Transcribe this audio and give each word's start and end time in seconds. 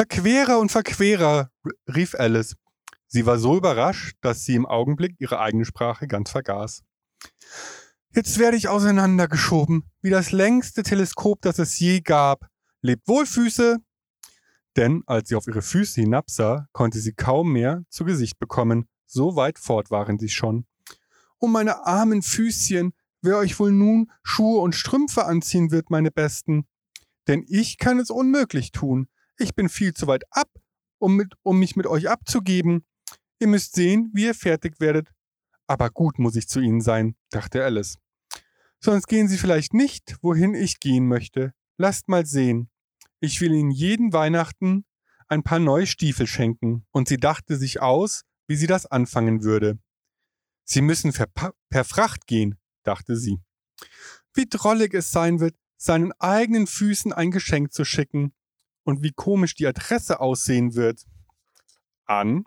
Verquerer 0.00 0.58
und 0.58 0.72
Verquerer, 0.72 1.50
rief 1.94 2.14
Alice. 2.14 2.56
Sie 3.06 3.26
war 3.26 3.38
so 3.38 3.54
überrascht, 3.58 4.16
dass 4.22 4.46
sie 4.46 4.54
im 4.54 4.64
Augenblick 4.64 5.16
ihre 5.18 5.40
eigene 5.40 5.66
Sprache 5.66 6.08
ganz 6.08 6.30
vergaß. 6.30 6.82
Jetzt 8.14 8.38
werde 8.38 8.56
ich 8.56 8.68
auseinandergeschoben, 8.68 9.84
wie 10.00 10.08
das 10.08 10.32
längste 10.32 10.84
Teleskop, 10.84 11.42
das 11.42 11.58
es 11.58 11.78
je 11.78 12.00
gab. 12.00 12.46
Lebt 12.80 13.06
wohl, 13.08 13.26
Füße! 13.26 13.76
Denn 14.74 15.02
als 15.04 15.28
sie 15.28 15.34
auf 15.34 15.46
ihre 15.46 15.60
Füße 15.60 16.00
hinabsah, 16.00 16.66
konnte 16.72 16.98
sie 16.98 17.12
kaum 17.12 17.52
mehr 17.52 17.82
zu 17.90 18.06
Gesicht 18.06 18.38
bekommen. 18.38 18.88
So 19.04 19.36
weit 19.36 19.58
fort 19.58 19.90
waren 19.90 20.18
sie 20.18 20.30
schon. 20.30 20.64
Oh, 21.40 21.46
meine 21.46 21.84
armen 21.84 22.22
Füßchen, 22.22 22.94
wer 23.20 23.36
euch 23.36 23.60
wohl 23.60 23.72
nun 23.72 24.10
Schuhe 24.22 24.62
und 24.62 24.74
Strümpfe 24.74 25.26
anziehen 25.26 25.70
wird, 25.70 25.90
meine 25.90 26.10
Besten. 26.10 26.66
Denn 27.28 27.44
ich 27.46 27.76
kann 27.76 27.98
es 27.98 28.08
unmöglich 28.08 28.72
tun. 28.72 29.09
Ich 29.40 29.54
bin 29.54 29.70
viel 29.70 29.94
zu 29.94 30.06
weit 30.06 30.24
ab, 30.30 30.50
um, 30.98 31.16
mit, 31.16 31.32
um 31.42 31.58
mich 31.58 31.74
mit 31.74 31.86
euch 31.86 32.10
abzugeben. 32.10 32.84
Ihr 33.38 33.48
müsst 33.48 33.74
sehen, 33.74 34.10
wie 34.12 34.26
ihr 34.26 34.34
fertig 34.34 34.80
werdet. 34.80 35.08
Aber 35.66 35.88
gut 35.88 36.18
muss 36.18 36.36
ich 36.36 36.46
zu 36.46 36.60
ihnen 36.60 36.82
sein, 36.82 37.16
dachte 37.30 37.64
Alice. 37.64 37.96
Sonst 38.80 39.06
gehen 39.06 39.28
sie 39.28 39.38
vielleicht 39.38 39.72
nicht, 39.72 40.18
wohin 40.20 40.54
ich 40.54 40.78
gehen 40.78 41.08
möchte. 41.08 41.54
Lasst 41.78 42.06
mal 42.06 42.26
sehen. 42.26 42.68
Ich 43.20 43.40
will 43.40 43.54
ihnen 43.54 43.70
jeden 43.70 44.12
Weihnachten 44.12 44.84
ein 45.28 45.42
paar 45.42 45.58
neue 45.58 45.86
Stiefel 45.86 46.26
schenken. 46.26 46.86
Und 46.90 47.08
sie 47.08 47.16
dachte 47.16 47.56
sich 47.56 47.80
aus, 47.80 48.24
wie 48.46 48.56
sie 48.56 48.66
das 48.66 48.84
anfangen 48.84 49.42
würde. 49.42 49.78
Sie 50.64 50.82
müssen 50.82 51.14
per 51.14 51.84
Fracht 51.84 52.26
gehen, 52.26 52.58
dachte 52.82 53.16
sie. 53.16 53.38
Wie 54.34 54.46
drollig 54.46 54.92
es 54.92 55.10
sein 55.10 55.40
wird, 55.40 55.56
seinen 55.78 56.12
eigenen 56.18 56.66
Füßen 56.66 57.14
ein 57.14 57.30
Geschenk 57.30 57.72
zu 57.72 57.86
schicken 57.86 58.34
und 58.84 59.02
wie 59.02 59.12
komisch 59.12 59.54
die 59.54 59.66
Adresse 59.66 60.20
aussehen 60.20 60.74
wird. 60.74 61.04
An 62.06 62.44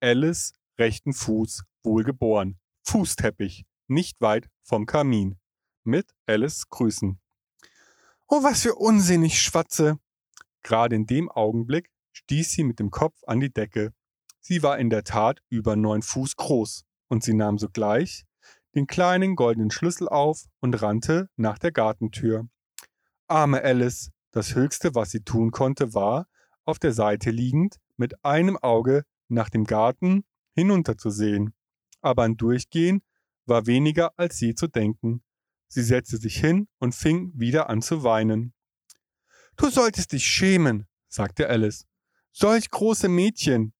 Alice 0.00 0.52
rechten 0.78 1.12
Fuß, 1.12 1.64
wohlgeboren, 1.82 2.58
Fußteppich, 2.84 3.66
nicht 3.86 4.20
weit 4.20 4.48
vom 4.62 4.86
Kamin. 4.86 5.38
Mit 5.84 6.14
Alice 6.26 6.68
Grüßen. 6.68 7.18
Oh, 8.28 8.42
was 8.42 8.62
für 8.62 8.74
Unsinn, 8.74 9.24
ich 9.24 9.40
schwatze. 9.40 9.98
Gerade 10.62 10.96
in 10.96 11.06
dem 11.06 11.30
Augenblick 11.30 11.90
stieß 12.12 12.50
sie 12.50 12.64
mit 12.64 12.78
dem 12.78 12.90
Kopf 12.90 13.16
an 13.26 13.40
die 13.40 13.52
Decke. 13.52 13.94
Sie 14.40 14.62
war 14.62 14.78
in 14.78 14.90
der 14.90 15.04
Tat 15.04 15.40
über 15.48 15.76
neun 15.76 16.02
Fuß 16.02 16.36
groß, 16.36 16.84
und 17.08 17.24
sie 17.24 17.34
nahm 17.34 17.58
sogleich 17.58 18.26
den 18.74 18.86
kleinen 18.86 19.34
goldenen 19.34 19.70
Schlüssel 19.70 20.08
auf 20.08 20.44
und 20.60 20.80
rannte 20.82 21.30
nach 21.36 21.58
der 21.58 21.72
Gartentür. 21.72 22.48
Arme 23.26 23.62
Alice, 23.62 24.10
das 24.38 24.54
Höchste, 24.54 24.94
was 24.94 25.10
sie 25.10 25.24
tun 25.24 25.50
konnte, 25.50 25.94
war, 25.94 26.28
auf 26.64 26.78
der 26.78 26.92
Seite 26.92 27.32
liegend, 27.32 27.78
mit 27.96 28.24
einem 28.24 28.56
Auge 28.56 29.02
nach 29.26 29.50
dem 29.50 29.64
Garten 29.64 30.24
hinunterzusehen. 30.54 31.54
Aber 32.02 32.22
an 32.22 32.36
Durchgehen 32.36 33.02
war 33.46 33.66
weniger 33.66 34.12
als 34.16 34.36
sie 34.36 34.54
zu 34.54 34.68
denken. 34.68 35.24
Sie 35.66 35.82
setzte 35.82 36.18
sich 36.18 36.36
hin 36.36 36.68
und 36.78 36.94
fing 36.94 37.32
wieder 37.34 37.68
an 37.68 37.82
zu 37.82 38.04
weinen. 38.04 38.54
Du 39.56 39.70
solltest 39.70 40.12
dich 40.12 40.24
schämen, 40.24 40.86
sagte 41.08 41.48
Alice. 41.48 41.84
Solch 42.30 42.70
große 42.70 43.08
Mädchen, 43.08 43.72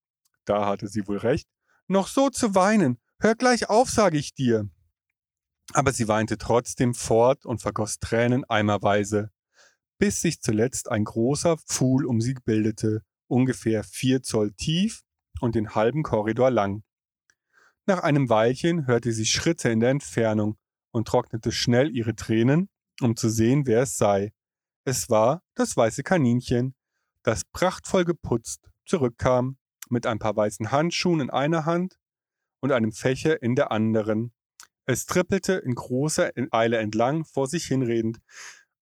da 0.45 0.67
hatte 0.67 0.89
sie 0.89 1.07
wohl 1.07 1.19
recht, 1.19 1.49
noch 1.87 2.09
so 2.09 2.31
zu 2.31 2.57
weinen. 2.57 2.99
Hör 3.21 3.37
gleich 3.37 3.69
auf, 3.69 3.91
sage 3.91 4.19
ich 4.19 4.35
dir. 4.35 4.69
Aber 5.73 5.93
sie 5.93 6.09
weinte 6.09 6.37
trotzdem 6.37 6.95
fort 6.95 7.47
und 7.47 7.63
vergoss 7.63 8.01
Tränen 8.01 8.45
eimerweise 8.45 9.31
bis 9.99 10.21
sich 10.21 10.41
zuletzt 10.41 10.91
ein 10.91 11.05
großer 11.05 11.59
Pfuhl 11.59 12.07
um 12.07 12.21
sie 12.21 12.35
bildete, 12.35 13.03
ungefähr 13.27 13.85
vier 13.85 14.23
Zoll 14.23 14.53
tief 14.53 15.03
und 15.41 15.55
den 15.55 15.75
halben 15.75 16.03
Korridor 16.03 16.51
lang. 16.51 16.83
Nach 17.87 18.03
einem 18.03 18.29
Weilchen 18.29 18.87
hörte 18.87 19.13
sie 19.13 19.27
Schritte 19.27 19.71
in 19.71 19.81
der 19.81 19.91
Entfernung 19.91 20.57
und 20.91 21.09
trocknete 21.09 21.53
schnell 21.53 21.95
ihre 21.95 22.15
Tränen, 22.15 22.69
um 23.01 23.17
zu 23.17 23.29
sehen, 23.29 23.67
wer 23.67 23.83
es 23.83 23.97
sei. 23.97 24.33
Es 24.85 25.11
war 25.11 25.43
das 25.55 25.77
weiße 25.77 26.03
Kaninchen, 26.03 26.75
das 27.23 27.45
prachtvoll 27.45 28.05
geputzt 28.05 28.71
zurückkam, 28.87 29.59
mit 29.91 30.07
ein 30.07 30.19
paar 30.19 30.37
weißen 30.37 30.71
Handschuhen 30.71 31.21
in 31.21 31.31
einer 31.31 31.65
Hand 31.65 31.99
und 32.61 32.73
einem 32.73 32.93
Fächer 32.93 33.43
in 33.43 33.55
der 33.55 33.71
anderen. 33.71 34.33
Es 34.87 35.07
trippelte 35.07 35.55
in 35.55 35.75
großer 35.75 36.31
Eile 36.51 36.79
entlang, 36.79 37.25
vor 37.25 37.47
sich 37.47 37.67
hinredend. 37.67 38.19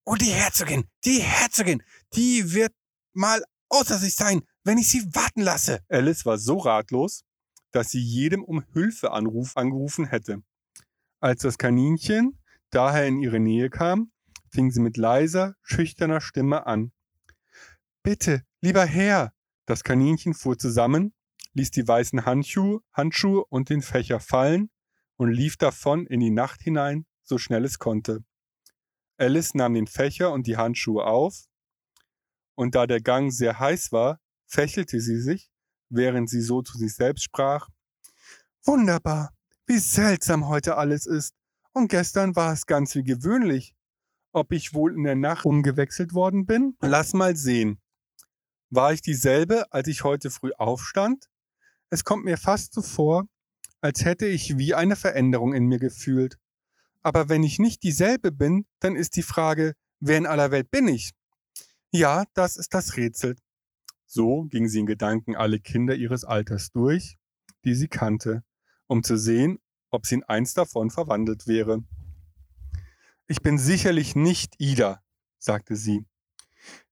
Und 0.07 0.21
die 0.21 0.31
Herzogin, 0.31 0.85
die 1.03 1.19
Herzogin, 1.19 1.83
die 2.13 2.53
wird 2.53 2.71
mal 3.11 3.43
außer 3.67 3.97
sich 3.97 4.15
sein, 4.15 4.41
wenn 4.63 4.77
ich 4.77 4.87
sie 4.87 5.05
warten 5.13 5.41
lasse. 5.41 5.81
Alice 5.89 6.25
war 6.25 6.37
so 6.37 6.59
ratlos, 6.59 7.25
dass 7.71 7.89
sie 7.89 7.99
jedem 7.99 8.41
um 8.41 8.63
Hilfe 8.71 9.11
Anruf 9.11 9.57
angerufen 9.57 10.05
hätte. 10.05 10.43
Als 11.19 11.41
das 11.41 11.57
Kaninchen 11.57 12.39
daher 12.69 13.05
in 13.05 13.19
ihre 13.19 13.41
Nähe 13.41 13.69
kam, 13.69 14.13
fing 14.49 14.71
sie 14.71 14.79
mit 14.79 14.95
leiser, 14.95 15.55
schüchterner 15.61 16.21
Stimme 16.21 16.65
an. 16.65 16.93
Bitte, 18.01 18.43
lieber 18.61 18.85
Herr. 18.85 19.33
Das 19.65 19.83
Kaninchen 19.83 20.33
fuhr 20.33 20.57
zusammen, 20.57 21.13
ließ 21.51 21.71
die 21.71 21.85
weißen 21.85 22.25
Handschuhe, 22.25 22.79
Handschuhe 22.93 23.43
und 23.49 23.67
den 23.67 23.81
Fächer 23.81 24.21
fallen 24.21 24.69
und 25.17 25.33
lief 25.33 25.57
davon 25.57 26.07
in 26.07 26.21
die 26.21 26.31
Nacht 26.31 26.61
hinein, 26.61 27.05
so 27.23 27.37
schnell 27.37 27.65
es 27.65 27.77
konnte. 27.77 28.23
Alice 29.17 29.53
nahm 29.55 29.73
den 29.73 29.87
Fächer 29.87 30.31
und 30.31 30.47
die 30.47 30.57
Handschuhe 30.57 31.05
auf, 31.05 31.47
und 32.55 32.75
da 32.75 32.87
der 32.87 33.01
Gang 33.01 33.31
sehr 33.31 33.59
heiß 33.59 33.91
war, 33.91 34.19
fächelte 34.45 34.99
sie 34.99 35.19
sich, 35.19 35.51
während 35.89 36.29
sie 36.29 36.41
so 36.41 36.61
zu 36.61 36.77
sich 36.77 36.95
selbst 36.95 37.23
sprach 37.23 37.69
Wunderbar, 38.63 39.33
wie 39.65 39.77
seltsam 39.77 40.47
heute 40.47 40.77
alles 40.77 41.05
ist, 41.05 41.33
und 41.73 41.89
gestern 41.89 42.35
war 42.35 42.53
es 42.53 42.65
ganz 42.65 42.95
wie 42.95 43.03
gewöhnlich. 43.03 43.75
Ob 44.33 44.51
ich 44.51 44.73
wohl 44.73 44.93
in 44.93 45.03
der 45.03 45.15
Nacht 45.15 45.45
umgewechselt 45.45 46.13
worden 46.13 46.45
bin? 46.45 46.75
Lass 46.81 47.13
mal 47.13 47.35
sehen. 47.35 47.79
War 48.69 48.91
ich 48.91 49.01
dieselbe, 49.01 49.71
als 49.71 49.87
ich 49.87 50.03
heute 50.03 50.29
früh 50.29 50.51
aufstand? 50.57 51.29
Es 51.89 52.03
kommt 52.03 52.25
mir 52.25 52.37
fast 52.37 52.73
so 52.73 52.81
vor, 52.81 53.27
als 53.79 54.03
hätte 54.03 54.25
ich 54.25 54.57
wie 54.57 54.73
eine 54.73 54.95
Veränderung 54.95 55.53
in 55.53 55.65
mir 55.65 55.79
gefühlt. 55.79 56.37
Aber 57.07 57.29
wenn 57.29 57.41
ich 57.41 57.57
nicht 57.57 57.83
dieselbe 57.83 58.33
bin, 58.33 58.65
dann 58.81 58.97
ist 58.97 59.15
die 59.15 59.23
Frage, 59.23 59.75
wer 60.01 60.17
in 60.17 60.25
aller 60.25 60.51
Welt 60.51 60.69
bin 60.69 60.89
ich? 60.89 61.11
Ja, 61.89 62.25
das 62.33 62.57
ist 62.57 62.73
das 62.73 62.97
Rätsel. 62.97 63.37
So 64.05 64.43
ging 64.43 64.67
sie 64.67 64.79
in 64.79 64.87
Gedanken 64.87 65.33
alle 65.33 65.61
Kinder 65.61 65.95
ihres 65.95 66.25
Alters 66.25 66.69
durch, 66.71 67.17
die 67.63 67.75
sie 67.75 67.87
kannte, 67.87 68.43
um 68.87 69.03
zu 69.03 69.17
sehen, 69.17 69.59
ob 69.89 70.05
sie 70.05 70.15
in 70.15 70.25
eins 70.25 70.53
davon 70.53 70.89
verwandelt 70.89 71.47
wäre. 71.47 71.81
Ich 73.27 73.41
bin 73.41 73.57
sicherlich 73.57 74.17
nicht 74.17 74.55
Ida, 74.57 75.01
sagte 75.39 75.77
sie. 75.77 76.05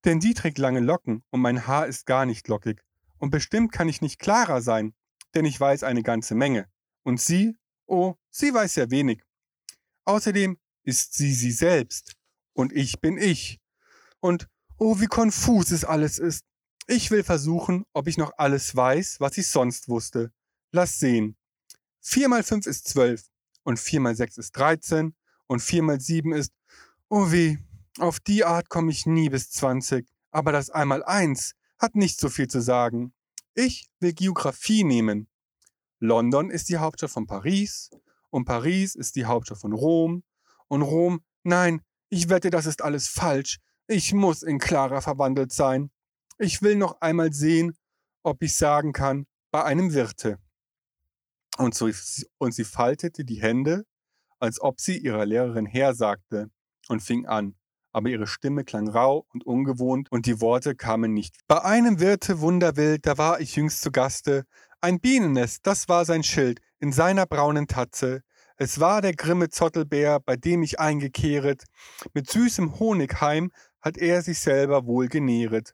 Denn 0.06 0.22
die 0.22 0.34
trägt 0.34 0.60
lange 0.60 0.80
Locken 0.80 1.24
und 1.30 1.42
mein 1.42 1.68
Haar 1.68 1.88
ist 1.88 2.06
gar 2.06 2.26
nicht 2.26 2.48
lockig. 2.48 2.82
Und 3.18 3.32
bestimmt 3.32 3.74
kann 3.74 3.90
ich 3.90 4.00
nicht 4.00 4.20
klarer 4.20 4.62
sein, 4.62 4.94
denn 5.34 5.44
ich 5.44 5.60
weiß 5.60 5.84
eine 5.84 6.04
ganze 6.04 6.36
Menge. 6.36 6.70
Und 7.04 7.20
sie, 7.20 7.58
oh, 7.86 8.16
sie 8.30 8.54
weiß 8.54 8.78
ja 8.78 8.90
wenig. 8.90 9.22
Außerdem 10.06 10.58
ist 10.84 11.14
sie 11.16 11.34
sie 11.34 11.52
selbst 11.52 12.14
und 12.54 12.72
ich 12.74 13.02
bin 13.02 13.18
ich. 13.18 13.60
Und 14.20 14.48
oh, 14.78 15.00
wie 15.00 15.08
konfus 15.08 15.72
es 15.72 15.84
alles 15.84 16.20
ist. 16.20 16.44
Ich 16.88 17.10
will 17.10 17.24
versuchen, 17.24 17.86
ob 17.94 18.08
ich 18.08 18.18
noch 18.18 18.32
alles 18.38 18.76
weiß, 18.76 19.20
was 19.20 19.38
ich 19.38 19.48
sonst 19.48 19.90
wusste. 19.90 20.32
Lass 20.72 21.00
sehen. 21.00 21.36
Vier 22.02 22.30
mal 22.30 22.44
fünf 22.44 22.68
ist 22.68 22.88
zwölf 22.88 23.24
und 23.64 23.80
vier 23.80 24.00
mal 24.00 24.16
sechs 24.16 24.38
ist 24.38 24.52
dreizehn 24.52 25.16
und 25.48 25.62
vier 25.62 25.82
mal 25.82 26.00
sieben 26.00 26.34
ist, 26.34 26.52
oh 27.10 27.32
weh, 27.32 27.58
auf 27.98 28.20
die 28.20 28.46
Art 28.46 28.70
komme 28.70 28.92
ich 28.92 29.08
nie 29.08 29.30
bis 29.30 29.50
zwanzig. 29.50 30.08
Aber 30.30 30.52
das 30.52 30.70
einmal 30.70 31.04
eins 31.04 31.54
hat 31.80 31.96
nicht 31.96 32.20
so 32.20 32.30
viel 32.30 32.48
zu 32.48 32.62
sagen. 32.62 33.14
Ich 33.56 33.88
will 34.00 34.14
Geographie 34.14 34.84
nehmen. 34.84 35.28
London 36.00 36.52
ist 36.52 36.70
die 36.70 36.78
Hauptstadt 36.78 37.12
von 37.12 37.26
Paris 37.26 37.90
und 38.36 38.44
Paris 38.44 38.96
ist 38.96 39.16
die 39.16 39.24
Hauptstadt 39.24 39.60
von 39.60 39.72
Rom 39.72 40.22
und 40.68 40.82
Rom, 40.82 41.22
nein, 41.44 41.82
ich 42.10 42.28
wette, 42.28 42.50
das 42.50 42.66
ist 42.66 42.82
alles 42.82 43.08
falsch. 43.08 43.60
Ich 43.88 44.14
muss 44.14 44.44
in 44.44 44.60
Clara 44.60 45.00
verwandelt 45.00 45.54
sein. 45.54 45.90
Ich 46.38 46.62
will 46.62 46.76
noch 46.76 47.00
einmal 47.00 47.32
sehen, 47.32 47.78
ob 48.24 48.44
ich 48.44 48.58
sagen 48.58 48.92
kann, 48.92 49.26
bei 49.52 49.64
einem 49.64 49.94
Wirte. 49.94 50.38
Und, 51.58 51.76
so, 51.76 51.90
und 52.38 52.54
sie 52.54 52.66
faltete 52.66 53.24
die 53.24 53.42
Hände, 53.42 53.86
als 54.40 54.60
ob 54.60 54.82
sie 54.82 54.98
ihrer 54.98 55.26
Lehrerin 55.26 55.66
hersagte, 55.66 56.50
und 56.90 57.02
fing 57.02 57.26
an. 57.26 57.56
Aber 57.94 58.10
ihre 58.10 58.28
Stimme 58.28 58.66
klang 58.66 58.90
rau 58.90 59.26
und 59.34 59.46
ungewohnt 59.46 60.12
und 60.12 60.26
die 60.26 60.42
Worte 60.42 60.76
kamen 60.76 61.14
nicht. 61.14 61.38
Bei 61.48 61.64
einem 61.64 62.02
Wirte 62.02 62.42
wunderwild, 62.42 63.06
da 63.06 63.18
war 63.18 63.40
ich 63.40 63.56
jüngst 63.56 63.82
zu 63.82 63.94
Gaste. 63.94 64.46
Ein 64.86 65.00
Bienennest, 65.00 65.66
das 65.66 65.90
war 65.90 66.06
sein 66.06 66.22
Schild, 66.22 66.62
in 66.78 66.92
seiner 66.92 67.26
braunen 67.26 67.66
Tatze. 67.66 68.22
Es 68.56 68.80
war 68.80 69.02
der 69.02 69.14
grimme 69.14 69.50
Zottelbär, 69.50 70.20
bei 70.20 70.36
dem 70.36 70.62
ich 70.62 70.80
eingekehret. 70.80 71.64
Mit 72.14 72.30
süßem 72.30 72.78
Honigheim 72.78 73.52
hat 73.82 73.98
er 73.98 74.22
sich 74.22 74.38
selber 74.38 74.86
wohl 74.86 75.08
genähret. 75.08 75.74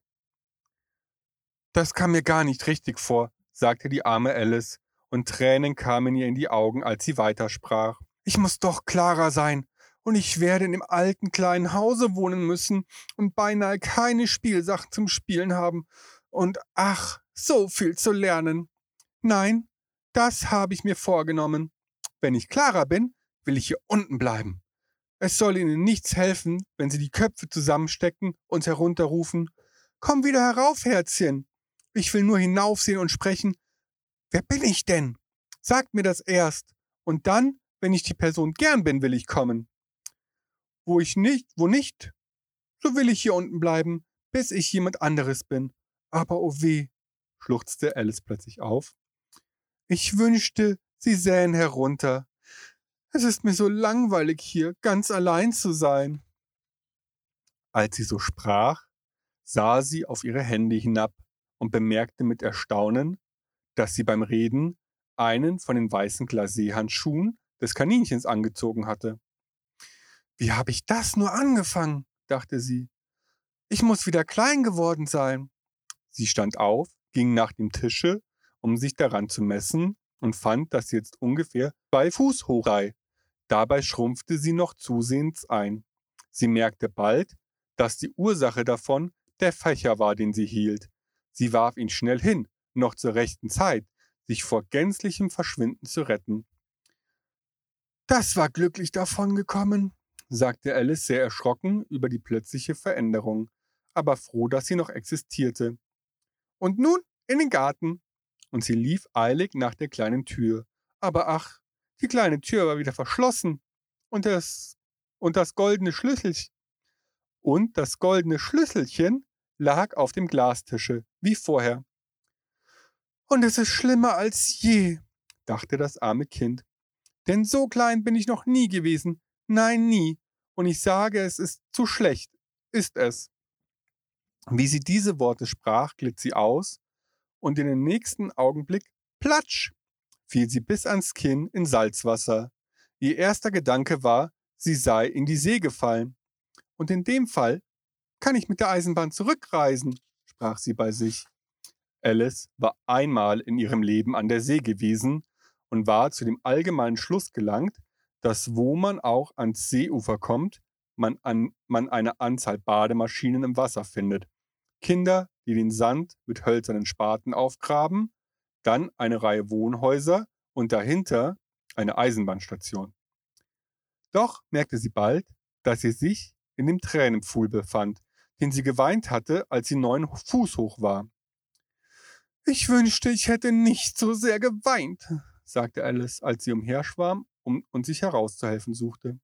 Das 1.74 1.94
kam 1.94 2.14
mir 2.14 2.22
gar 2.22 2.46
nicht 2.46 2.66
richtig 2.68 3.02
vor, 3.02 3.34
sagte 3.52 3.90
die 3.90 4.06
arme 4.06 4.34
Alice, 4.34 4.80
und 5.10 5.28
Tränen 5.28 5.76
kamen 5.76 6.16
ihr 6.16 6.28
in 6.28 6.36
die 6.36 6.48
Augen, 6.48 6.82
als 6.82 7.04
sie 7.04 7.18
weitersprach. 7.18 8.00
Ich 8.24 8.38
muss 8.38 8.60
doch 8.60 8.86
klarer 8.86 9.30
sein, 9.30 9.68
und 10.04 10.16
ich 10.16 10.40
werde 10.40 10.64
in 10.64 10.72
dem 10.72 10.84
alten 10.88 11.32
kleinen 11.32 11.74
Hause 11.74 12.16
wohnen 12.16 12.48
müssen 12.48 12.86
und 13.18 13.36
beinahe 13.36 13.78
keine 13.78 14.26
Spielsachen 14.26 14.90
zum 14.90 15.10
Spielen 15.10 15.52
haben. 15.52 15.86
Und 16.30 16.60
ach, 16.76 17.20
so 17.34 17.68
viel 17.68 17.98
zu 17.98 18.14
lernen. 18.14 18.71
Nein, 19.24 19.68
das 20.14 20.52
habe 20.52 20.74
ich 20.74 20.84
mir 20.84 20.96
vorgenommen. 20.96 21.72
Wenn 22.22 22.36
ich 22.36 22.50
klarer 22.50 22.86
bin, 22.86 23.14
will 23.46 23.58
ich 23.58 23.68
hier 23.68 23.78
unten 23.88 24.18
bleiben. 24.18 24.62
Es 25.20 25.38
soll 25.38 25.58
ihnen 25.58 25.84
nichts 25.84 26.16
helfen, 26.16 26.66
wenn 26.78 26.90
sie 26.90 26.98
die 26.98 27.12
Köpfe 27.12 27.48
zusammenstecken 27.48 28.34
und 28.48 28.66
herunterrufen. 28.66 29.50
Komm 30.00 30.24
wieder 30.24 30.42
herauf, 30.42 30.84
Herzchen. 30.84 31.48
Ich 31.94 32.12
will 32.14 32.24
nur 32.24 32.40
hinaufsehen 32.40 32.98
und 32.98 33.10
sprechen. 33.10 33.56
Wer 34.32 34.42
bin 34.42 34.64
ich 34.64 34.86
denn? 34.86 35.18
Sagt 35.62 35.94
mir 35.94 36.02
das 36.02 36.22
erst. 36.22 36.74
Und 37.04 37.28
dann, 37.28 37.60
wenn 37.82 37.94
ich 37.94 38.02
die 38.02 38.16
Person 38.16 38.54
gern 38.54 38.84
bin, 38.84 39.04
will 39.04 39.14
ich 39.14 39.28
kommen. 39.28 39.70
Wo 40.86 41.00
ich 41.00 41.16
nicht, 41.16 41.48
wo 41.56 41.68
nicht, 41.68 42.12
so 42.82 42.96
will 42.96 43.10
ich 43.10 43.22
hier 43.22 43.36
unten 43.36 43.60
bleiben, 43.60 44.04
bis 44.32 44.50
ich 44.50 44.72
jemand 44.72 45.04
anderes 45.04 45.44
bin. 45.44 45.72
Aber 46.10 46.40
oh 46.40 46.54
weh, 46.62 46.88
schluchzte 47.40 47.96
Alice 47.96 48.22
plötzlich 48.22 48.60
auf. 48.60 48.96
Ich 49.94 50.18
wünschte, 50.18 50.80
sie 51.00 51.16
sähen 51.16 51.54
herunter. 51.54 52.26
Es 53.12 53.24
ist 53.24 53.44
mir 53.44 53.52
so 53.52 53.68
langweilig 53.68 54.40
hier, 54.40 54.74
ganz 54.80 55.12
allein 55.12 55.52
zu 55.52 55.74
sein. 55.74 56.24
Als 57.74 57.98
sie 57.98 58.04
so 58.04 58.18
sprach, 58.18 58.86
sah 59.44 59.82
sie 59.82 60.06
auf 60.06 60.24
ihre 60.24 60.42
Hände 60.42 60.78
hinab 60.78 61.14
und 61.58 61.72
bemerkte 61.72 62.24
mit 62.24 62.42
Erstaunen, 62.42 63.20
dass 63.76 63.94
sie 63.94 64.06
beim 64.06 64.24
Reden 64.24 64.78
einen 65.18 65.60
von 65.60 65.76
den 65.76 65.92
weißen 65.92 66.26
Glaseehandschuhen 66.26 67.38
des 67.60 67.74
Kaninchens 67.74 68.26
angezogen 68.26 68.86
hatte. 68.86 69.20
Wie 70.38 70.54
habe 70.54 70.72
ich 70.72 70.86
das 70.86 71.18
nur 71.18 71.34
angefangen? 71.34 72.06
dachte 72.28 72.62
sie. 72.62 72.88
Ich 73.68 73.82
muss 73.82 74.08
wieder 74.08 74.24
klein 74.24 74.64
geworden 74.64 75.06
sein. 75.06 75.50
Sie 76.12 76.28
stand 76.28 76.58
auf, 76.58 76.88
ging 77.12 77.34
nach 77.34 77.52
dem 77.52 77.74
Tische, 77.74 78.22
um 78.62 78.78
sich 78.78 78.96
daran 78.96 79.30
zu 79.30 79.42
messen, 79.42 79.98
und 80.20 80.36
fand, 80.36 80.74
dass 80.74 80.90
sie 80.90 80.98
jetzt 80.98 81.20
ungefähr 81.20 81.74
zwei 81.90 82.12
Fuß 82.12 82.48
hoch 82.48 82.66
sei. 82.66 82.94
Dabei 83.48 83.82
schrumpfte 83.82 84.38
sie 84.38 84.54
noch 84.54 84.76
zusehends 84.76 85.50
ein. 85.50 85.84
Sie 86.30 86.48
merkte 86.48 86.88
bald, 86.88 87.36
dass 87.76 87.98
die 87.98 88.14
Ursache 88.16 88.64
davon 88.64 89.12
der 89.40 89.52
Fächer 89.52 90.00
war, 90.00 90.16
den 90.16 90.32
sie 90.32 90.46
hielt. 90.46 90.90
Sie 91.32 91.52
warf 91.54 91.76
ihn 91.78 91.90
schnell 91.90 92.20
hin, 92.20 92.48
noch 92.74 92.96
zur 92.96 93.16
rechten 93.16 93.50
Zeit, 93.50 93.86
sich 94.28 94.44
vor 94.44 94.64
gänzlichem 94.70 95.30
Verschwinden 95.30 95.86
zu 95.86 96.04
retten. 96.04 96.46
Das 98.08 98.36
war 98.36 98.50
glücklich 98.50 98.92
davongekommen, 98.92 99.94
sagte 100.30 100.76
Alice 100.76 101.08
sehr 101.08 101.22
erschrocken 101.22 101.84
über 101.90 102.10
die 102.10 102.20
plötzliche 102.20 102.76
Veränderung, 102.76 103.50
aber 103.94 104.18
froh, 104.18 104.48
dass 104.48 104.68
sie 104.68 104.76
noch 104.76 104.90
existierte. 104.90 105.78
Und 106.60 106.78
nun 106.78 107.00
in 107.28 107.40
den 107.40 107.50
Garten. 107.50 108.02
Und 108.52 108.64
sie 108.64 108.74
lief 108.74 109.06
eilig 109.14 109.54
nach 109.56 109.76
der 109.76 109.88
kleinen 109.88 110.26
Tür. 110.26 110.66
Aber 111.00 111.28
ach, 111.28 111.60
die 112.02 112.08
kleine 112.08 112.42
Tür 112.42 112.68
war 112.68 112.78
wieder 112.78 112.94
verschlossen. 112.94 113.62
Und 114.10 114.26
das, 114.26 114.78
und 115.20 115.36
das 115.36 115.56
goldene 115.56 115.92
Schlüsselchen, 115.92 116.54
und 117.42 117.78
das 117.78 117.98
goldene 117.98 118.38
Schlüsselchen 118.38 119.26
lag 119.58 119.96
auf 119.96 120.12
dem 120.12 120.28
Glastische, 120.28 121.06
wie 121.22 121.36
vorher. 121.36 121.84
Und 123.28 123.44
es 123.44 123.58
ist 123.58 123.70
schlimmer 123.70 124.16
als 124.16 124.62
je, 124.62 125.00
dachte 125.46 125.78
das 125.78 125.98
arme 125.98 126.26
Kind. 126.26 126.64
Denn 127.28 127.46
so 127.46 127.68
klein 127.68 128.04
bin 128.04 128.16
ich 128.16 128.28
noch 128.28 128.46
nie 128.46 128.68
gewesen. 128.68 129.22
Nein, 129.48 129.88
nie. 129.88 130.20
Und 130.56 130.66
ich 130.66 130.82
sage, 130.82 131.22
es 131.22 131.40
ist 131.40 131.62
zu 131.72 131.86
schlecht. 131.86 132.32
Ist 132.72 132.98
es. 132.98 133.30
Wie 134.50 134.68
sie 134.68 134.80
diese 134.80 135.20
Worte 135.20 135.46
sprach, 135.46 135.96
glitt 135.98 136.20
sie 136.20 136.34
aus, 136.34 136.80
und 137.42 137.60
in 137.60 137.68
den 137.68 137.84
nächsten 137.84 138.32
Augenblick, 138.32 138.90
platsch, 139.20 139.74
fiel 140.28 140.50
sie 140.50 140.62
bis 140.62 140.86
ans 140.86 141.14
Kinn 141.14 141.50
in 141.52 141.66
Salzwasser. 141.66 142.52
Ihr 143.00 143.18
erster 143.18 143.52
Gedanke 143.52 144.04
war, 144.04 144.32
sie 144.58 144.76
sei 144.76 145.08
in 145.08 145.26
die 145.26 145.36
See 145.36 145.60
gefallen. 145.60 146.16
Und 146.78 146.90
in 146.90 147.04
dem 147.04 147.28
Fall 147.28 147.62
kann 148.20 148.36
ich 148.36 148.48
mit 148.48 148.60
der 148.60 148.70
Eisenbahn 148.70 149.12
zurückreisen, 149.12 150.00
sprach 150.26 150.58
sie 150.58 150.74
bei 150.74 150.92
sich. 150.92 151.26
Alice 152.02 152.48
war 152.58 152.76
einmal 152.86 153.42
in 153.42 153.58
ihrem 153.58 153.84
Leben 153.84 154.16
an 154.16 154.28
der 154.28 154.42
See 154.42 154.60
gewesen 154.60 155.24
und 155.70 155.88
war 155.88 156.12
zu 156.12 156.26
dem 156.26 156.40
allgemeinen 156.44 156.98
Schluss 156.98 157.34
gelangt, 157.34 157.78
dass 158.22 158.56
wo 158.56 158.76
man 158.76 159.00
auch 159.00 159.32
ans 159.36 159.70
Seeufer 159.70 160.18
kommt, 160.18 160.62
man, 160.96 161.18
an, 161.24 161.54
man 161.68 161.90
eine 161.90 162.20
Anzahl 162.20 162.58
Bademaschinen 162.58 163.44
im 163.44 163.58
Wasser 163.58 163.84
findet. 163.84 164.28
Kinder, 164.82 165.30
die 165.46 165.54
den 165.54 165.72
Sand 165.72 166.14
mit 166.26 166.46
hölzernen 166.46 166.86
Spaten 166.86 167.34
aufgraben, 167.34 168.14
dann 168.64 168.90
eine 168.98 169.22
Reihe 169.24 169.50
Wohnhäuser 169.50 170.28
und 170.54 170.72
dahinter 170.72 171.38
eine 171.76 171.98
Eisenbahnstation. 171.98 172.94
Doch 174.12 174.42
merkte 174.50 174.78
sie 174.78 174.90
bald, 174.90 175.26
dass 175.64 175.82
sie 175.82 175.92
sich 175.92 176.34
in 176.58 176.68
dem 176.68 176.80
Tränenpfuhl 176.80 177.50
befand, 177.50 178.00
den 178.42 178.52
sie 178.52 178.64
geweint 178.64 179.10
hatte, 179.10 179.46
als 179.50 179.68
sie 179.68 179.76
neun 179.76 180.08
Fuß 180.08 180.58
hoch 180.58 180.82
war. 180.82 181.10
Ich 182.46 182.70
wünschte, 182.70 183.10
ich 183.12 183.28
hätte 183.28 183.52
nicht 183.52 183.98
so 183.98 184.14
sehr 184.14 184.40
geweint, 184.40 185.08
sagte 185.44 185.84
Alice, 185.84 186.22
als 186.22 186.44
sie 186.44 186.52
umherschwamm 186.52 187.28
um, 187.44 187.64
und 187.72 187.86
sich 187.86 188.02
herauszuhelfen 188.02 188.74
suchte. 188.74 189.20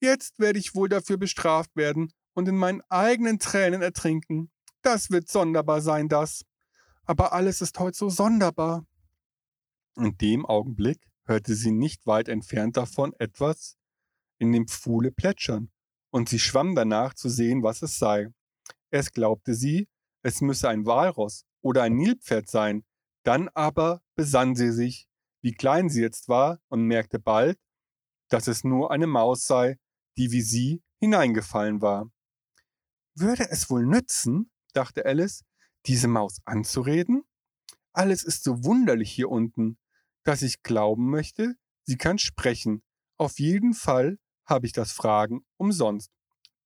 Jetzt 0.00 0.38
werde 0.38 0.58
ich 0.58 0.74
wohl 0.74 0.88
dafür 0.88 1.18
bestraft 1.18 1.74
werden 1.76 2.12
und 2.32 2.48
in 2.48 2.56
meinen 2.56 2.82
eigenen 2.88 3.38
Tränen 3.38 3.82
ertrinken. 3.82 4.50
Das 4.82 5.10
wird 5.10 5.28
sonderbar 5.28 5.80
sein, 5.80 6.08
das. 6.08 6.44
Aber 7.04 7.32
alles 7.32 7.60
ist 7.60 7.78
heute 7.78 7.96
so 7.96 8.08
sonderbar. 8.08 8.86
In 9.96 10.16
dem 10.16 10.46
Augenblick 10.46 11.10
hörte 11.24 11.54
sie 11.54 11.72
nicht 11.72 12.06
weit 12.06 12.28
entfernt 12.28 12.76
davon 12.76 13.12
etwas 13.18 13.76
in 14.38 14.52
dem 14.52 14.66
Pfuhle 14.66 15.12
plätschern, 15.12 15.70
und 16.10 16.28
sie 16.28 16.38
schwamm 16.38 16.74
danach 16.74 17.14
zu 17.14 17.28
sehen, 17.28 17.62
was 17.62 17.82
es 17.82 17.98
sei. 17.98 18.28
Erst 18.90 19.12
glaubte 19.12 19.54
sie, 19.54 19.88
es 20.22 20.40
müsse 20.40 20.68
ein 20.68 20.86
Walross 20.86 21.44
oder 21.60 21.82
ein 21.82 21.94
Nilpferd 21.94 22.48
sein, 22.48 22.84
dann 23.22 23.48
aber 23.50 24.02
besann 24.16 24.56
sie 24.56 24.72
sich, 24.72 25.06
wie 25.42 25.52
klein 25.52 25.88
sie 25.90 26.00
jetzt 26.00 26.28
war, 26.28 26.58
und 26.68 26.84
merkte 26.84 27.18
bald, 27.18 27.58
dass 28.28 28.48
es 28.48 28.64
nur 28.64 28.90
eine 28.90 29.06
Maus 29.06 29.46
sei, 29.46 29.78
die 30.16 30.32
wie 30.32 30.42
sie 30.42 30.82
hineingefallen 30.98 31.82
war. 31.82 32.10
Würde 33.14 33.48
es 33.50 33.68
wohl 33.68 33.86
nützen, 33.86 34.50
dachte 34.72 35.04
Alice, 35.04 35.44
diese 35.86 36.08
Maus 36.08 36.38
anzureden? 36.44 37.22
Alles 37.92 38.22
ist 38.22 38.44
so 38.44 38.64
wunderlich 38.64 39.10
hier 39.10 39.28
unten, 39.28 39.78
dass 40.24 40.42
ich 40.42 40.62
glauben 40.62 41.10
möchte, 41.10 41.54
sie 41.84 41.96
kann 41.96 42.18
sprechen. 42.18 42.82
Auf 43.16 43.38
jeden 43.38 43.74
Fall 43.74 44.18
habe 44.44 44.66
ich 44.66 44.72
das 44.72 44.92
Fragen 44.92 45.44
umsonst. 45.56 46.10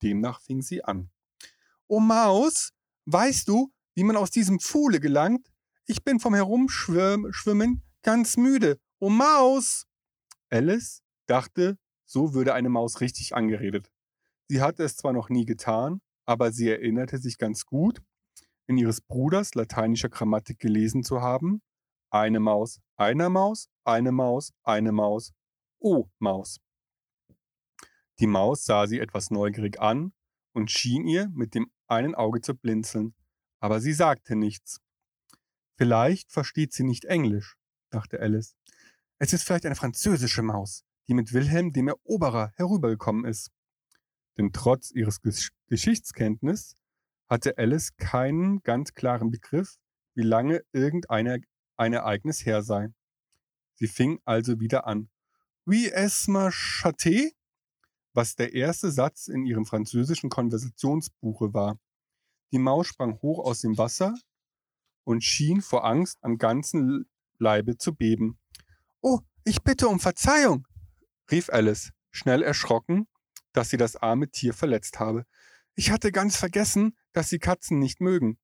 Demnach 0.03 0.41
fing 0.41 0.63
sie 0.63 0.85
an. 0.85 1.11
O 1.87 2.01
Maus, 2.01 2.71
weißt 3.07 3.49
du, 3.49 3.73
wie 3.95 4.05
man 4.05 4.17
aus 4.17 4.31
diesem 4.31 4.61
Pfuhle 4.61 5.01
gelangt? 5.01 5.49
Ich 5.87 6.03
bin 6.03 6.19
vom 6.19 6.35
Herumschwimmen 6.35 7.83
ganz 8.03 8.37
müde. 8.37 8.81
O 8.99 9.11
Maus! 9.11 9.87
Alice 10.51 11.03
dachte, 11.27 11.79
so 12.05 12.35
würde 12.35 12.55
eine 12.55 12.69
Maus 12.69 13.01
richtig 13.01 13.35
angeredet. 13.35 13.91
Sie 14.49 14.61
hatte 14.61 14.85
es 14.85 14.97
zwar 14.97 15.13
noch 15.13 15.29
nie 15.29 15.47
getan, 15.47 16.01
aber 16.27 16.53
sie 16.53 16.69
erinnerte 16.69 17.19
sich 17.19 17.39
ganz 17.39 17.67
gut, 17.67 18.03
in 18.67 18.79
ihres 18.79 19.01
Bruders 19.01 19.55
lateinischer 19.55 20.09
Grammatik 20.09 20.59
gelesen 20.59 21.03
zu 21.03 21.21
haben. 21.21 21.63
Eine 22.11 22.41
Maus, 22.41 22.81
einer 22.97 23.29
Maus, 23.29 23.69
eine 23.85 24.13
Maus, 24.13 24.53
eine 24.63 24.93
Maus, 24.93 25.33
O 25.81 26.09
Maus. 26.19 26.61
Die 28.21 28.27
Maus 28.27 28.65
sah 28.65 28.87
sie 28.87 29.01
etwas 29.01 29.31
neugierig 29.31 29.81
an 29.81 30.13
und 30.53 30.71
schien 30.71 31.07
ihr 31.07 31.29
mit 31.35 31.55
dem 31.55 31.71
einen 31.89 32.15
Auge 32.15 32.41
zu 32.41 32.55
blinzeln, 32.55 33.15
aber 33.61 33.81
sie 33.81 33.93
sagte 33.93 34.37
nichts. 34.37 34.81
Vielleicht 35.77 36.31
versteht 36.31 36.73
sie 36.73 36.85
nicht 36.85 37.05
Englisch, 37.05 37.57
dachte 37.91 38.21
Alice. 38.21 38.57
Es 39.19 39.33
ist 39.33 39.45
vielleicht 39.45 39.67
eine 39.67 39.75
französische 39.75 40.43
Maus, 40.43 40.85
die 41.09 41.15
mit 41.15 41.33
Wilhelm 41.33 41.73
dem 41.73 41.89
Eroberer 41.89 42.53
herübergekommen 42.57 43.25
ist. 43.25 43.51
Denn 44.37 44.53
trotz 44.53 44.91
ihres 44.91 45.21
Gesch 45.23 45.51
Geschichtskenntnis 45.69 46.77
hatte 47.29 47.57
Alice 47.59 47.97
keinen 47.97 48.63
ganz 48.63 48.95
klaren 48.95 49.31
Begriff, 49.31 49.77
wie 50.15 50.23
lange 50.23 50.63
irgendein 50.73 51.45
ein 51.77 51.93
Ereignis 51.93 52.45
her 52.45 52.63
sei. 52.63 52.89
Sie 53.75 53.89
fing 53.89 54.21
also 54.25 54.61
wieder 54.61 54.87
an. 54.87 55.09
Oui, 55.67 55.91
es 55.93 56.29
m'a 56.29 56.51
chaté? 56.51 57.33
was 58.15 58.37
der 58.37 58.55
erste 58.55 58.91
Satz 58.91 59.27
in 59.27 59.45
ihrem 59.45 59.67
französischen 59.67 60.31
Konversationsbuche 60.31 61.53
war. 61.53 61.79
Die 62.53 62.59
Maus 62.59 62.87
sprang 62.87 63.19
hoch 63.21 63.45
aus 63.45 63.61
dem 63.61 63.77
Wasser 63.77 64.15
und 65.03 65.23
schien 65.23 65.61
vor 65.61 65.85
Angst 65.85 66.19
am 66.23 66.39
ganzen 66.39 67.07
Leibe 67.39 67.77
zu 67.77 67.95
beben. 67.95 68.39
Oh, 69.01 69.21
ich 69.45 69.63
bitte 69.63 69.89
um 69.89 69.99
Verzeihung, 69.99 70.67
rief 71.31 71.51
Alice, 71.51 71.93
schnell 72.13 72.43
erschrocken, 72.43 73.09
dass 73.55 73.71
sie 73.71 73.79
das 73.79 73.97
arme 73.97 74.29
Tier 74.31 74.53
verletzt 74.53 75.01
habe. 75.01 75.25
Ich 75.75 75.91
hatte 75.91 76.13
ganz 76.13 76.37
vergessen, 76.37 76.97
dass 77.13 77.31
sie 77.31 77.39
Katzen 77.39 77.79
nicht 77.79 78.01
mögen. 78.01 78.39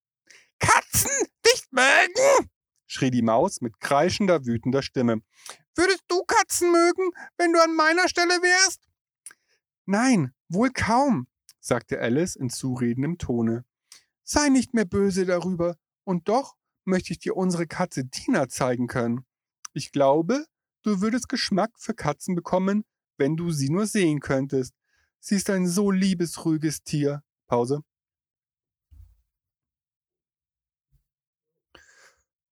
Katzen 0.59 1.11
nicht 1.45 1.71
mögen? 1.73 2.51
schrie 2.87 3.11
die 3.11 3.23
Maus 3.23 3.61
mit 3.61 3.79
kreischender, 3.79 4.47
wütender 4.47 4.83
Stimme. 4.83 5.23
Würdest 5.77 6.05
du 6.09 6.25
Katzen 6.25 6.73
mögen, 6.73 7.11
wenn 7.37 7.53
du 7.53 7.63
an 7.63 7.77
meiner 7.77 8.09
Stelle 8.09 8.35
wärst? 8.43 8.81
Nein, 9.87 10.33
wohl 10.49 10.71
kaum, 10.71 11.29
sagte 11.61 12.01
Alice 12.01 12.37
in 12.37 12.51
zuredendem 12.51 13.19
Tone. 13.19 13.65
Sei 14.25 14.49
nicht 14.49 14.75
mehr 14.75 14.85
böse 14.85 15.25
darüber, 15.25 15.77
und 16.05 16.29
doch 16.29 16.57
möchte 16.85 17.13
ich 17.13 17.21
dir 17.21 17.37
unsere 17.37 17.67
Katze 17.67 18.09
Tina 18.09 18.49
zeigen 18.49 18.89
können. 18.89 19.25
Ich 19.73 19.93
glaube, 19.93 20.47
du 20.83 21.01
würdest 21.01 21.29
Geschmack 21.29 21.71
für 21.79 21.95
Katzen 21.95 22.35
bekommen, 22.35 22.85
wenn 23.17 23.37
du 23.37 23.51
sie 23.51 23.71
nur 23.71 23.87
sehen 23.87 24.21
könntest. 24.21 24.75
Sie 25.23 25.37
ist 25.37 25.51
ein 25.51 25.69
so 25.69 25.91
liebes, 25.91 26.45
ruhiges 26.45 26.83
Tier. 26.83 27.23
Pause. 27.47 27.83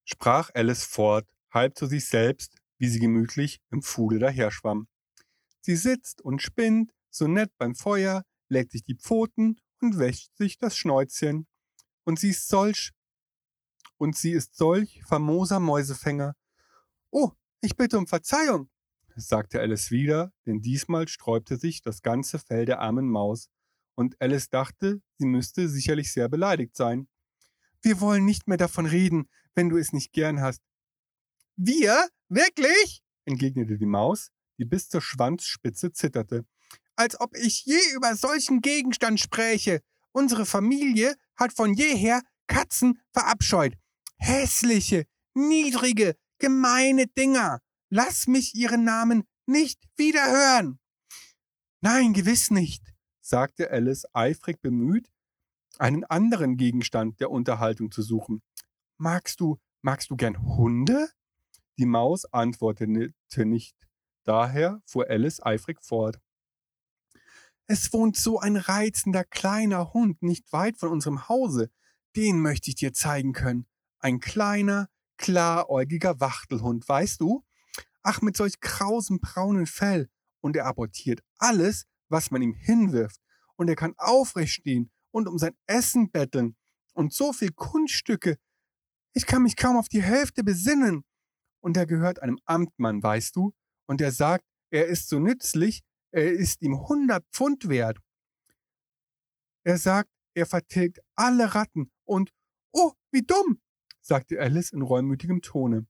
Sprach 0.05 0.51
Alice 0.55 0.85
fort, 0.85 1.27
halb 1.51 1.77
zu 1.77 1.87
sich 1.87 2.07
selbst, 2.07 2.57
wie 2.79 2.89
sie 2.89 2.99
gemütlich 2.99 3.61
im 3.71 3.83
Fuhle 3.83 4.19
daherschwamm. 4.19 4.87
Sie 5.61 5.77
sitzt 5.77 6.23
und 6.23 6.43
spinnt, 6.43 6.93
so 7.11 7.27
nett 7.27 7.51
beim 7.59 7.75
Feuer, 7.75 8.25
legt 8.49 8.73
sich 8.73 8.85
die 8.85 8.97
Pfoten 8.97 9.61
und 9.81 9.99
wäscht 9.99 10.37
sich 10.37 10.59
das 10.59 10.77
Schnäuzchen. 10.77 11.47
Und 12.05 12.19
sie 12.19 12.31
ist 12.31 12.49
solch, 12.49 12.93
und 13.97 14.17
sie 14.17 14.33
ist 14.33 14.57
solch 14.57 15.03
famoser 15.07 15.61
Mäusefänger. 15.61 16.35
Oh, 17.11 17.33
ich 17.61 17.77
bitte 17.77 17.99
um 17.99 18.07
Verzeihung, 18.07 18.71
sagte 19.21 19.61
Alice 19.61 19.91
wieder, 19.91 20.33
denn 20.47 20.61
diesmal 20.61 21.09
sträubte 21.09 21.57
sich 21.57 21.83
das 21.83 22.03
ganze 22.03 22.39
Fell 22.39 22.65
der 22.65 22.81
armen 22.81 23.09
Maus, 23.09 23.49
und 23.95 24.15
Alice 24.21 24.49
dachte, 24.49 25.03
sie 25.19 25.27
müsste 25.27 25.69
sicherlich 25.69 26.13
sehr 26.13 26.29
beleidigt 26.29 26.77
sein. 26.77 27.09
Wir 27.83 28.01
wollen 28.01 28.25
nicht 28.25 28.47
mehr 28.47 28.57
davon 28.57 28.87
reden, 28.87 29.29
wenn 29.57 29.69
du 29.69 29.77
es 29.77 29.93
nicht 29.93 30.13
gern 30.13 30.41
hast. 30.41 30.63
Wir? 31.57 32.09
Wirklich? 32.29 33.03
entgegnete 33.25 33.77
die 33.77 33.87
Maus, 33.87 34.31
die 34.59 34.65
bis 34.65 34.89
zur 34.89 35.01
Schwanzspitze 35.01 35.93
zitterte. 35.93 36.47
Als 36.95 37.21
ob 37.21 37.37
ich 37.37 37.65
je 37.65 37.81
über 37.95 38.15
solchen 38.15 38.61
Gegenstand 38.61 39.19
spräche. 39.19 39.83
Unsere 40.13 40.47
Familie 40.47 41.15
hat 41.37 41.53
von 41.53 41.75
jeher 41.75 42.23
Katzen 42.47 43.01
verabscheut. 43.13 43.75
Hässliche, 44.17 45.07
niedrige, 45.35 46.17
gemeine 46.39 47.07
Dinger. 47.07 47.61
Lass 47.91 48.27
mich 48.27 48.55
ihren 48.55 48.85
Namen 48.85 49.25
nicht 49.47 49.83
wieder 49.97 50.27
hören. 50.31 50.79
Nein, 51.81 52.13
gewiss 52.13 52.51
nicht, 52.51 52.83
sagte 53.21 53.71
Alice 53.71 54.07
eifrig 54.13 54.61
bemüht, 54.61 55.11
einen 55.79 56.05
anderen 56.05 56.57
Gegenstand 56.57 57.21
der 57.21 57.31
Unterhaltung 57.31 57.91
zu 57.91 58.03
suchen. 58.03 58.43
Magst 58.99 59.41
du, 59.41 59.59
magst 59.81 60.11
du 60.11 60.17
gern 60.17 60.43
Hunde? 60.43 61.09
Die 61.79 61.87
Maus 61.87 62.25
antwortete 62.27 63.47
nicht. 63.47 63.77
Daher 64.25 64.83
fuhr 64.85 65.09
Alice 65.09 65.41
eifrig 65.41 65.83
fort. 65.83 66.21
Es 67.67 67.93
wohnt 67.93 68.17
so 68.17 68.39
ein 68.39 68.57
reizender 68.57 69.25
kleiner 69.25 69.93
Hund 69.93 70.23
nicht 70.23 70.53
weit 70.53 70.79
von 70.79 70.91
unserem 70.91 71.29
Hause. 71.29 71.71
Den 72.17 72.41
möchte 72.41 72.71
ich 72.71 72.77
dir 72.77 72.93
zeigen 72.93 73.33
können. 73.33 73.67
Ein 74.01 74.21
kleiner, 74.21 74.89
klaräugiger 75.17 76.19
Wachtelhund, 76.21 76.89
weißt 76.89 77.21
du? 77.21 77.45
Ach, 78.11 78.23
mit 78.23 78.39
solch 78.39 78.59
krausem 78.61 79.21
braunen 79.21 79.67
Fell. 79.67 80.09
Und 80.41 80.57
er 80.57 80.65
apportiert 80.65 81.21
alles, 81.37 81.85
was 82.09 82.31
man 82.31 82.41
ihm 82.41 82.55
hinwirft. 82.55 83.21
Und 83.57 83.69
er 83.69 83.77
kann 83.77 83.93
aufrecht 83.99 84.55
stehen 84.55 84.91
und 85.11 85.29
um 85.29 85.37
sein 85.37 85.55
Essen 85.67 86.11
betteln. 86.11 86.57
Und 86.95 87.13
so 87.13 87.35
viel 87.35 87.53
Kunststücke. 87.53 88.39
Ich 89.13 89.27
kann 89.27 89.43
mich 89.43 89.57
kaum 89.57 89.77
auf 89.77 89.91
die 89.91 90.01
Hälfte 90.01 90.43
besinnen. 90.43 91.05
Und 91.61 91.77
er 91.77 91.85
gehört 91.85 92.23
einem 92.23 92.39
Amtmann, 92.47 93.03
weißt 93.03 93.37
du? 93.37 93.53
Und 93.85 94.01
er 94.01 94.11
sagt, 94.11 94.47
er 94.71 94.87
ist 94.87 95.11
so 95.11 95.19
nützlich, 95.19 95.83
er 96.11 96.33
ist 96.33 96.63
ihm 96.63 96.77
100 96.77 97.27
Pfund 97.31 97.69
wert. 97.69 97.99
Er 99.65 99.77
sagt, 99.77 100.09
er 100.33 100.47
vertilgt 100.47 101.01
alle 101.15 101.55
Ratten 101.55 101.93
und, 102.07 102.33
oh, 102.73 102.93
wie 103.11 103.23
dumm, 103.23 103.61
sagte 104.01 104.41
Alice 104.41 104.73
in 104.73 104.81
reumütigem 104.81 105.43
Tone. 105.43 105.87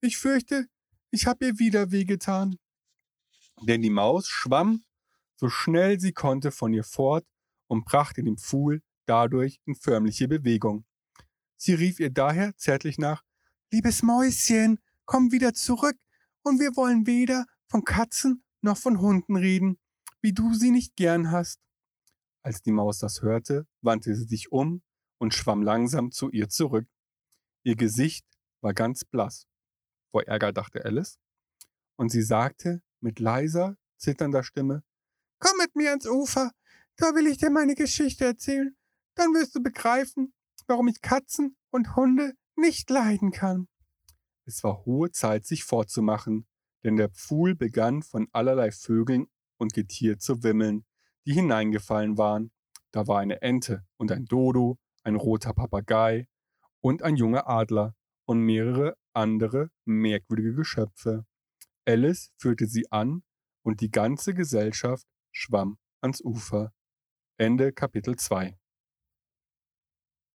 Ich 0.00 0.16
fürchte, 0.16 0.66
ich 1.10 1.26
habe 1.26 1.46
ihr 1.46 1.58
wieder 1.58 1.90
wehgetan. 1.90 2.58
Denn 3.62 3.82
die 3.82 3.90
Maus 3.90 4.28
schwamm, 4.28 4.84
so 5.36 5.48
schnell 5.48 6.00
sie 6.00 6.12
konnte, 6.12 6.50
von 6.50 6.72
ihr 6.72 6.84
fort 6.84 7.26
und 7.66 7.84
brachte 7.84 8.22
den 8.22 8.38
Pfuhl 8.38 8.82
dadurch 9.06 9.60
in 9.64 9.74
förmliche 9.74 10.28
Bewegung. 10.28 10.84
Sie 11.56 11.74
rief 11.74 12.00
ihr 12.00 12.10
daher 12.10 12.56
zärtlich 12.56 12.98
nach, 12.98 13.22
Liebes 13.72 14.02
Mäuschen, 14.02 14.80
komm 15.04 15.30
wieder 15.30 15.54
zurück, 15.54 15.96
und 16.42 16.58
wir 16.58 16.74
wollen 16.76 17.06
weder 17.06 17.46
von 17.68 17.84
Katzen 17.84 18.42
noch 18.62 18.76
von 18.76 19.00
Hunden 19.00 19.36
reden, 19.36 19.78
wie 20.20 20.32
du 20.32 20.54
sie 20.54 20.70
nicht 20.70 20.96
gern 20.96 21.30
hast. 21.30 21.60
Als 22.42 22.62
die 22.62 22.72
Maus 22.72 22.98
das 22.98 23.22
hörte, 23.22 23.66
wandte 23.82 24.14
sie 24.14 24.24
sich 24.24 24.50
um 24.50 24.82
und 25.18 25.34
schwamm 25.34 25.62
langsam 25.62 26.10
zu 26.10 26.30
ihr 26.30 26.48
zurück. 26.48 26.88
Ihr 27.62 27.76
Gesicht 27.76 28.26
war 28.60 28.72
ganz 28.72 29.04
blass. 29.04 29.46
Vor 30.10 30.24
Ärger 30.24 30.52
dachte 30.52 30.84
Alice. 30.84 31.18
Und 31.96 32.10
sie 32.10 32.22
sagte 32.22 32.82
mit 33.00 33.20
leiser, 33.20 33.76
zitternder 33.96 34.42
Stimme, 34.42 34.82
Komm 35.38 35.56
mit 35.58 35.74
mir 35.74 35.90
ans 35.90 36.06
Ufer, 36.06 36.50
da 36.96 37.14
will 37.14 37.26
ich 37.26 37.38
dir 37.38 37.50
meine 37.50 37.74
Geschichte 37.74 38.24
erzählen. 38.26 38.76
Dann 39.14 39.32
wirst 39.34 39.54
du 39.54 39.62
begreifen, 39.62 40.34
warum 40.66 40.88
ich 40.88 41.00
Katzen 41.00 41.56
und 41.70 41.96
Hunde 41.96 42.34
nicht 42.56 42.90
leiden 42.90 43.32
kann. 43.32 43.68
Es 44.44 44.62
war 44.64 44.84
hohe 44.84 45.10
Zeit, 45.10 45.46
sich 45.46 45.64
fortzumachen, 45.64 46.46
denn 46.84 46.96
der 46.96 47.10
Pfuhl 47.10 47.54
begann 47.54 48.02
von 48.02 48.28
allerlei 48.32 48.70
Vögeln 48.70 49.26
und 49.58 49.72
Getier 49.74 50.18
zu 50.18 50.42
wimmeln, 50.42 50.84
die 51.26 51.34
hineingefallen 51.34 52.18
waren. 52.18 52.50
Da 52.90 53.06
war 53.06 53.20
eine 53.20 53.42
Ente 53.42 53.86
und 53.96 54.10
ein 54.10 54.24
Dodo, 54.24 54.78
ein 55.02 55.16
roter 55.16 55.52
Papagei 55.52 56.26
und 56.80 57.02
ein 57.02 57.16
junger 57.16 57.48
Adler 57.48 57.94
und 58.24 58.40
mehrere 58.40 58.96
andere 59.14 59.70
merkwürdige 59.84 60.54
Geschöpfe. 60.54 61.26
Alice 61.86 62.32
führte 62.36 62.66
sie 62.66 62.90
an 62.92 63.22
und 63.62 63.80
die 63.80 63.90
ganze 63.90 64.34
Gesellschaft 64.34 65.06
schwamm 65.32 65.78
ans 66.00 66.20
Ufer. 66.20 66.72
Ende 67.36 67.72
Kapitel 67.72 68.16
2 68.16 68.59